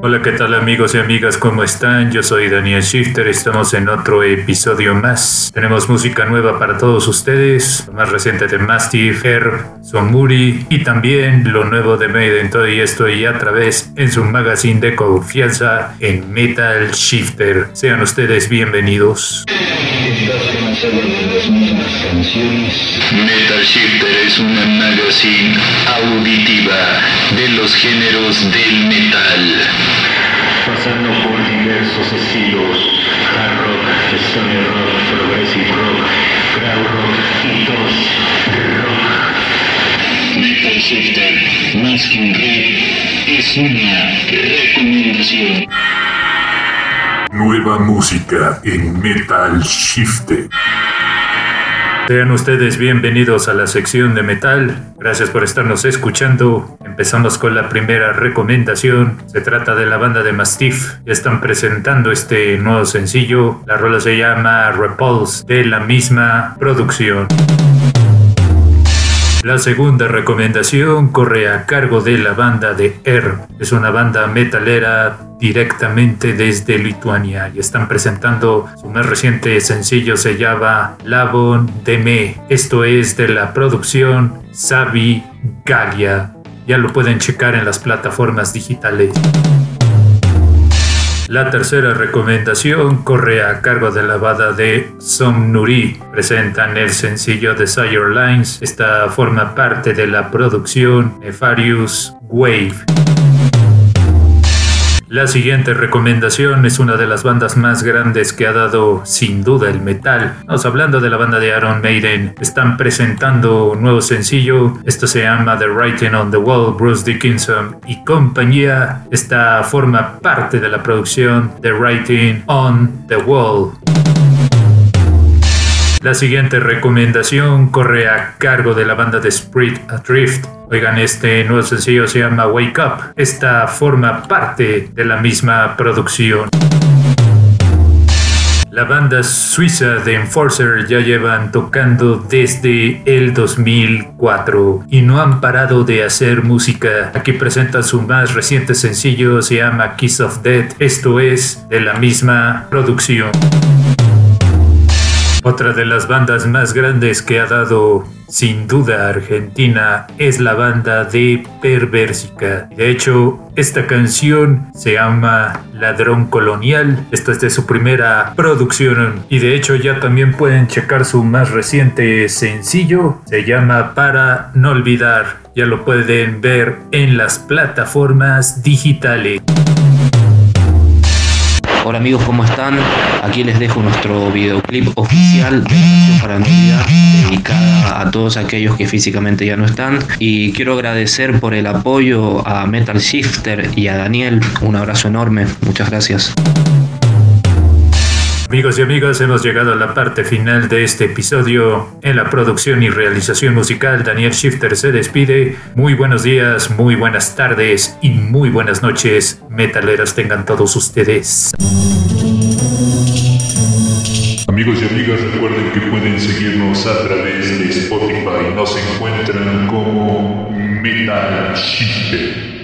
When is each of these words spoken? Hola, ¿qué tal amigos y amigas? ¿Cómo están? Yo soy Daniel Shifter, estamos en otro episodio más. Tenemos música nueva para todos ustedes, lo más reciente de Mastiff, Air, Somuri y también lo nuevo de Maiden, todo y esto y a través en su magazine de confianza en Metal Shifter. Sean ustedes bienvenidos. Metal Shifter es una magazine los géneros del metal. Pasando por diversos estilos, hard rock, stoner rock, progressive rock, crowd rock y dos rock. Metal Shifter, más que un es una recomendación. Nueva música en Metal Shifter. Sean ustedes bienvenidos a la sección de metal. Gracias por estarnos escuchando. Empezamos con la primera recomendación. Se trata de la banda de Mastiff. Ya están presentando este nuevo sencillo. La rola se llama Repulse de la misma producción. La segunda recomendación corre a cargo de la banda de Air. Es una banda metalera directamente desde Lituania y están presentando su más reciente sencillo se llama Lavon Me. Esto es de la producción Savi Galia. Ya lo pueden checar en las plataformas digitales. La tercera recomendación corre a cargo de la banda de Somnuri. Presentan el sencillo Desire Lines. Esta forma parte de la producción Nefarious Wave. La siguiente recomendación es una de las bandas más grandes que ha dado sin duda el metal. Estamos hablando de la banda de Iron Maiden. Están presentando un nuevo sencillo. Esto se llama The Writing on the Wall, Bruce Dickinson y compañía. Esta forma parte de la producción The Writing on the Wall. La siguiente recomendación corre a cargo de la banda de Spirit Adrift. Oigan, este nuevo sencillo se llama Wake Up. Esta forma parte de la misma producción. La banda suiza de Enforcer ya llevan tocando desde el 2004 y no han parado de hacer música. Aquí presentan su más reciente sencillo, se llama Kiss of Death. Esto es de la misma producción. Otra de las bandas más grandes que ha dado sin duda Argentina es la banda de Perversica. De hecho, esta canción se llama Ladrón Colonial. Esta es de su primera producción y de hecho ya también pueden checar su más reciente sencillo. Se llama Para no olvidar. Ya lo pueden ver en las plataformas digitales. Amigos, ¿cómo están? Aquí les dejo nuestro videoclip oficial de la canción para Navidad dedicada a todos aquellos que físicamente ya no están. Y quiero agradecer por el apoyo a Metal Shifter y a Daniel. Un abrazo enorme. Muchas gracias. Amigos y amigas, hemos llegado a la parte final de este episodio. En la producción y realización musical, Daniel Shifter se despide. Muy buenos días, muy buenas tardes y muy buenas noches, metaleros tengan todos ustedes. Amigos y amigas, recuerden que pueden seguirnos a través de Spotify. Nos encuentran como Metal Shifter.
Hola, 0.00 0.22
¿qué 0.22 0.30
tal 0.30 0.54
amigos 0.54 0.94
y 0.94 0.98
amigas? 0.98 1.36
¿Cómo 1.36 1.64
están? 1.64 2.12
Yo 2.12 2.22
soy 2.22 2.48
Daniel 2.48 2.82
Shifter, 2.82 3.26
estamos 3.26 3.74
en 3.74 3.88
otro 3.88 4.22
episodio 4.22 4.94
más. 4.94 5.50
Tenemos 5.52 5.88
música 5.88 6.24
nueva 6.24 6.56
para 6.56 6.78
todos 6.78 7.08
ustedes, 7.08 7.82
lo 7.88 7.94
más 7.94 8.08
reciente 8.08 8.46
de 8.46 8.58
Mastiff, 8.58 9.24
Air, 9.24 9.60
Somuri 9.82 10.66
y 10.70 10.84
también 10.84 11.52
lo 11.52 11.64
nuevo 11.64 11.96
de 11.96 12.06
Maiden, 12.06 12.48
todo 12.48 12.68
y 12.68 12.78
esto 12.78 13.08
y 13.08 13.26
a 13.26 13.38
través 13.38 13.90
en 13.96 14.12
su 14.12 14.22
magazine 14.22 14.78
de 14.78 14.94
confianza 14.94 15.96
en 15.98 16.32
Metal 16.32 16.92
Shifter. 16.92 17.70
Sean 17.72 18.00
ustedes 18.00 18.48
bienvenidos. 18.48 19.44
Metal 23.10 23.64
Shifter 23.64 24.16
es 24.26 24.38
una 24.38 24.64
magazine 24.64 25.37
los 27.68 27.76
géneros 27.76 28.50
del 28.50 28.86
metal. 28.86 29.68
Pasando 30.66 31.10
por 31.22 31.36
diversos 31.50 32.12
estilos, 32.14 32.78
hard 33.36 33.58
rock, 33.60 33.84
stoner 34.30 34.64
rock, 34.64 34.96
progressive 35.10 35.70
rock, 35.76 36.06
crowd 36.54 36.86
rock 36.96 37.16
y 37.44 37.64
dos 37.66 37.94
rock. 38.84 39.04
Metal 40.40 40.78
Shifter, 40.78 41.34
más 41.82 42.02
que 42.08 42.18
un 42.18 42.32
es 43.36 43.56
una 43.58 43.98
recomendación. 44.30 45.68
Nueva 47.32 47.78
música 47.80 48.60
en 48.64 48.98
Metal 49.02 49.60
Shifter. 49.62 50.48
Sean 52.08 52.30
ustedes 52.30 52.78
bienvenidos 52.78 53.48
a 53.48 53.52
la 53.52 53.66
sección 53.66 54.14
de 54.14 54.22
metal. 54.22 54.94
Gracias 54.96 55.28
por 55.28 55.44
estarnos 55.44 55.84
escuchando. 55.84 56.78
Empezamos 56.82 57.36
con 57.36 57.54
la 57.54 57.68
primera 57.68 58.14
recomendación. 58.14 59.18
Se 59.26 59.42
trata 59.42 59.74
de 59.74 59.84
la 59.84 59.98
banda 59.98 60.22
de 60.22 60.32
Mastiff. 60.32 60.94
Ya 61.04 61.12
están 61.12 61.42
presentando 61.42 62.10
este 62.10 62.56
nuevo 62.56 62.86
sencillo. 62.86 63.60
La 63.66 63.76
rola 63.76 64.00
se 64.00 64.16
llama 64.16 64.70
Repulse 64.70 65.44
de 65.46 65.66
la 65.66 65.80
misma 65.80 66.56
producción. 66.58 67.28
La 69.44 69.56
segunda 69.58 70.08
recomendación 70.08 71.08
corre 71.08 71.48
a 71.48 71.64
cargo 71.64 72.00
de 72.00 72.18
la 72.18 72.32
banda 72.32 72.74
de 72.74 72.98
Air. 73.04 73.34
Es 73.60 73.70
una 73.70 73.90
banda 73.90 74.26
metalera 74.26 75.16
directamente 75.38 76.32
desde 76.32 76.76
Lituania 76.76 77.48
y 77.54 77.60
están 77.60 77.86
presentando 77.86 78.68
su 78.76 78.88
más 78.88 79.06
reciente 79.06 79.60
sencillo 79.60 80.16
se 80.16 80.36
llama 80.36 80.96
Lavon 81.04 81.70
Me. 81.86 82.36
Esto 82.48 82.82
es 82.82 83.16
de 83.16 83.28
la 83.28 83.54
producción 83.54 84.42
Savi 84.50 85.22
Galia. 85.64 86.34
Ya 86.66 86.76
lo 86.76 86.92
pueden 86.92 87.20
checar 87.20 87.54
en 87.54 87.64
las 87.64 87.78
plataformas 87.78 88.52
digitales. 88.52 89.12
La 91.28 91.50
tercera 91.50 91.92
recomendación 91.92 93.04
corre 93.04 93.44
a 93.44 93.60
cargo 93.60 93.90
de 93.90 94.02
la 94.02 94.16
banda 94.16 94.52
de 94.52 94.92
Somnuri. 94.98 96.00
Presentan 96.10 96.78
el 96.78 96.88
sencillo 96.88 97.54
Desire 97.54 98.08
Lines. 98.14 98.58
Esta 98.62 99.10
forma 99.10 99.54
parte 99.54 99.92
de 99.92 100.06
la 100.06 100.30
producción 100.30 101.20
Nefarious 101.20 102.14
Wave. 102.22 102.97
La 105.10 105.26
siguiente 105.26 105.72
recomendación 105.72 106.66
es 106.66 106.78
una 106.78 106.96
de 106.96 107.06
las 107.06 107.22
bandas 107.22 107.56
más 107.56 107.82
grandes 107.82 108.34
que 108.34 108.46
ha 108.46 108.52
dado 108.52 109.00
sin 109.06 109.42
duda 109.42 109.70
el 109.70 109.80
metal. 109.80 110.34
Estamos 110.40 110.66
hablando 110.66 111.00
de 111.00 111.08
la 111.08 111.16
banda 111.16 111.40
de 111.40 111.48
Iron 111.48 111.80
Maiden. 111.80 112.34
Están 112.38 112.76
presentando 112.76 113.72
un 113.72 113.80
nuevo 113.80 114.02
sencillo. 114.02 114.76
Esto 114.84 115.06
se 115.06 115.22
llama 115.22 115.58
The 115.58 115.68
Writing 115.68 116.14
on 116.14 116.30
the 116.30 116.36
Wall, 116.36 116.74
Bruce 116.74 117.10
Dickinson 117.10 117.78
y 117.86 118.04
compañía. 118.04 119.06
Esta 119.10 119.62
forma 119.62 120.18
parte 120.20 120.60
de 120.60 120.68
la 120.68 120.82
producción 120.82 121.52
The 121.62 121.72
Writing 121.72 122.42
on 122.46 123.06
the 123.06 123.16
Wall. 123.16 123.72
La 126.00 126.14
siguiente 126.14 126.60
recomendación 126.60 127.70
corre 127.70 128.08
a 128.08 128.36
cargo 128.38 128.72
de 128.72 128.86
la 128.86 128.94
banda 128.94 129.18
de 129.18 129.30
Spirit 129.30 129.80
Adrift. 129.90 130.46
Oigan, 130.70 130.96
este 130.96 131.42
nuevo 131.42 131.62
sencillo 131.64 132.06
se 132.06 132.20
llama 132.20 132.46
Wake 132.46 132.80
Up. 132.80 133.12
Esta 133.16 133.66
forma 133.66 134.22
parte 134.22 134.90
de 134.94 135.04
la 135.04 135.16
misma 135.16 135.76
producción. 135.76 136.50
La 138.70 138.84
banda 138.84 139.24
suiza 139.24 139.96
de 139.96 140.14
Enforcer 140.14 140.86
ya 140.86 141.00
llevan 141.00 141.50
tocando 141.50 142.16
desde 142.16 143.02
el 143.04 143.34
2004 143.34 144.84
y 144.88 145.02
no 145.02 145.20
han 145.20 145.40
parado 145.40 145.82
de 145.82 146.04
hacer 146.04 146.44
música. 146.44 147.10
Aquí 147.12 147.32
presentan 147.32 147.82
su 147.82 148.02
más 148.02 148.34
reciente 148.34 148.76
sencillo, 148.76 149.42
se 149.42 149.56
llama 149.56 149.96
Kiss 149.96 150.20
of 150.20 150.42
Death. 150.42 150.74
Esto 150.78 151.18
es 151.18 151.66
de 151.68 151.80
la 151.80 151.94
misma 151.94 152.66
producción. 152.70 153.32
Otra 155.48 155.72
de 155.72 155.86
las 155.86 156.06
bandas 156.08 156.46
más 156.46 156.74
grandes 156.74 157.22
que 157.22 157.40
ha 157.40 157.46
dado 157.46 158.04
sin 158.28 158.68
duda 158.68 159.08
Argentina 159.08 160.06
es 160.18 160.40
la 160.40 160.52
banda 160.52 161.04
de 161.04 161.42
Perversica. 161.62 162.68
De 162.76 162.90
hecho, 162.90 163.40
esta 163.56 163.86
canción 163.86 164.66
se 164.74 164.92
llama 164.92 165.62
Ladrón 165.72 166.26
Colonial. 166.26 167.06
Esta 167.12 167.32
es 167.32 167.40
de 167.40 167.48
su 167.48 167.64
primera 167.64 168.34
producción 168.36 169.24
y 169.30 169.38
de 169.38 169.54
hecho 169.54 169.74
ya 169.74 170.00
también 170.00 170.34
pueden 170.34 170.66
checar 170.66 171.06
su 171.06 171.24
más 171.24 171.50
reciente 171.50 172.28
sencillo. 172.28 173.22
Se 173.24 173.46
llama 173.46 173.94
Para 173.94 174.50
no 174.52 174.72
olvidar. 174.72 175.38
Ya 175.56 175.64
lo 175.64 175.86
pueden 175.86 176.42
ver 176.42 176.76
en 176.92 177.16
las 177.16 177.38
plataformas 177.38 178.62
digitales. 178.62 179.40
Amigos, 181.98 182.22
¿cómo 182.22 182.44
están? 182.44 182.78
Aquí 183.24 183.42
les 183.42 183.58
dejo 183.58 183.82
nuestro 183.82 184.30
videoclip 184.30 184.96
oficial 184.96 185.64
de 185.64 185.74
la 185.74 185.80
canción 185.80 186.20
para 186.20 186.38
Navidad 186.38 186.86
dedicada 187.24 188.00
a 188.00 188.10
todos 188.12 188.36
aquellos 188.36 188.76
que 188.76 188.86
físicamente 188.86 189.44
ya 189.44 189.56
no 189.56 189.64
están. 189.64 189.98
Y 190.20 190.52
quiero 190.52 190.74
agradecer 190.74 191.40
por 191.40 191.54
el 191.54 191.66
apoyo 191.66 192.46
a 192.46 192.68
Metal 192.68 193.00
Shifter 193.00 193.72
y 193.74 193.88
a 193.88 193.96
Daniel. 193.96 194.40
Un 194.60 194.76
abrazo 194.76 195.08
enorme. 195.08 195.46
Muchas 195.66 195.90
gracias. 195.90 196.34
Amigos 198.48 198.78
y 198.78 198.82
amigas, 198.82 199.20
hemos 199.20 199.42
llegado 199.42 199.74
a 199.74 199.76
la 199.76 199.92
parte 199.92 200.24
final 200.24 200.70
de 200.70 200.82
este 200.82 201.04
episodio. 201.04 201.86
En 202.00 202.16
la 202.16 202.30
producción 202.30 202.82
y 202.82 202.88
realización 202.88 203.54
musical, 203.54 204.04
Daniel 204.04 204.32
Shifter 204.32 204.74
se 204.74 204.90
despide. 204.90 205.56
Muy 205.74 205.92
buenos 205.92 206.22
días, 206.22 206.70
muy 206.70 206.94
buenas 206.94 207.36
tardes 207.36 207.98
y 208.00 208.08
muy 208.08 208.48
buenas 208.48 208.82
noches, 208.82 209.42
metaleros 209.50 210.14
tengan 210.14 210.46
todos 210.46 210.74
ustedes. 210.76 211.52
Amigos 214.48 214.78
y 214.80 214.94
amigas, 214.94 215.20
recuerden 215.34 215.70
que 215.74 215.80
pueden 215.82 216.18
seguirnos 216.18 216.86
a 216.86 217.06
través 217.06 217.58
de 217.58 217.68
Spotify. 217.68 218.54
Nos 218.56 218.74
encuentran 218.94 219.66
como 219.66 220.50
Metal 220.82 221.54
Shifter. 221.54 222.57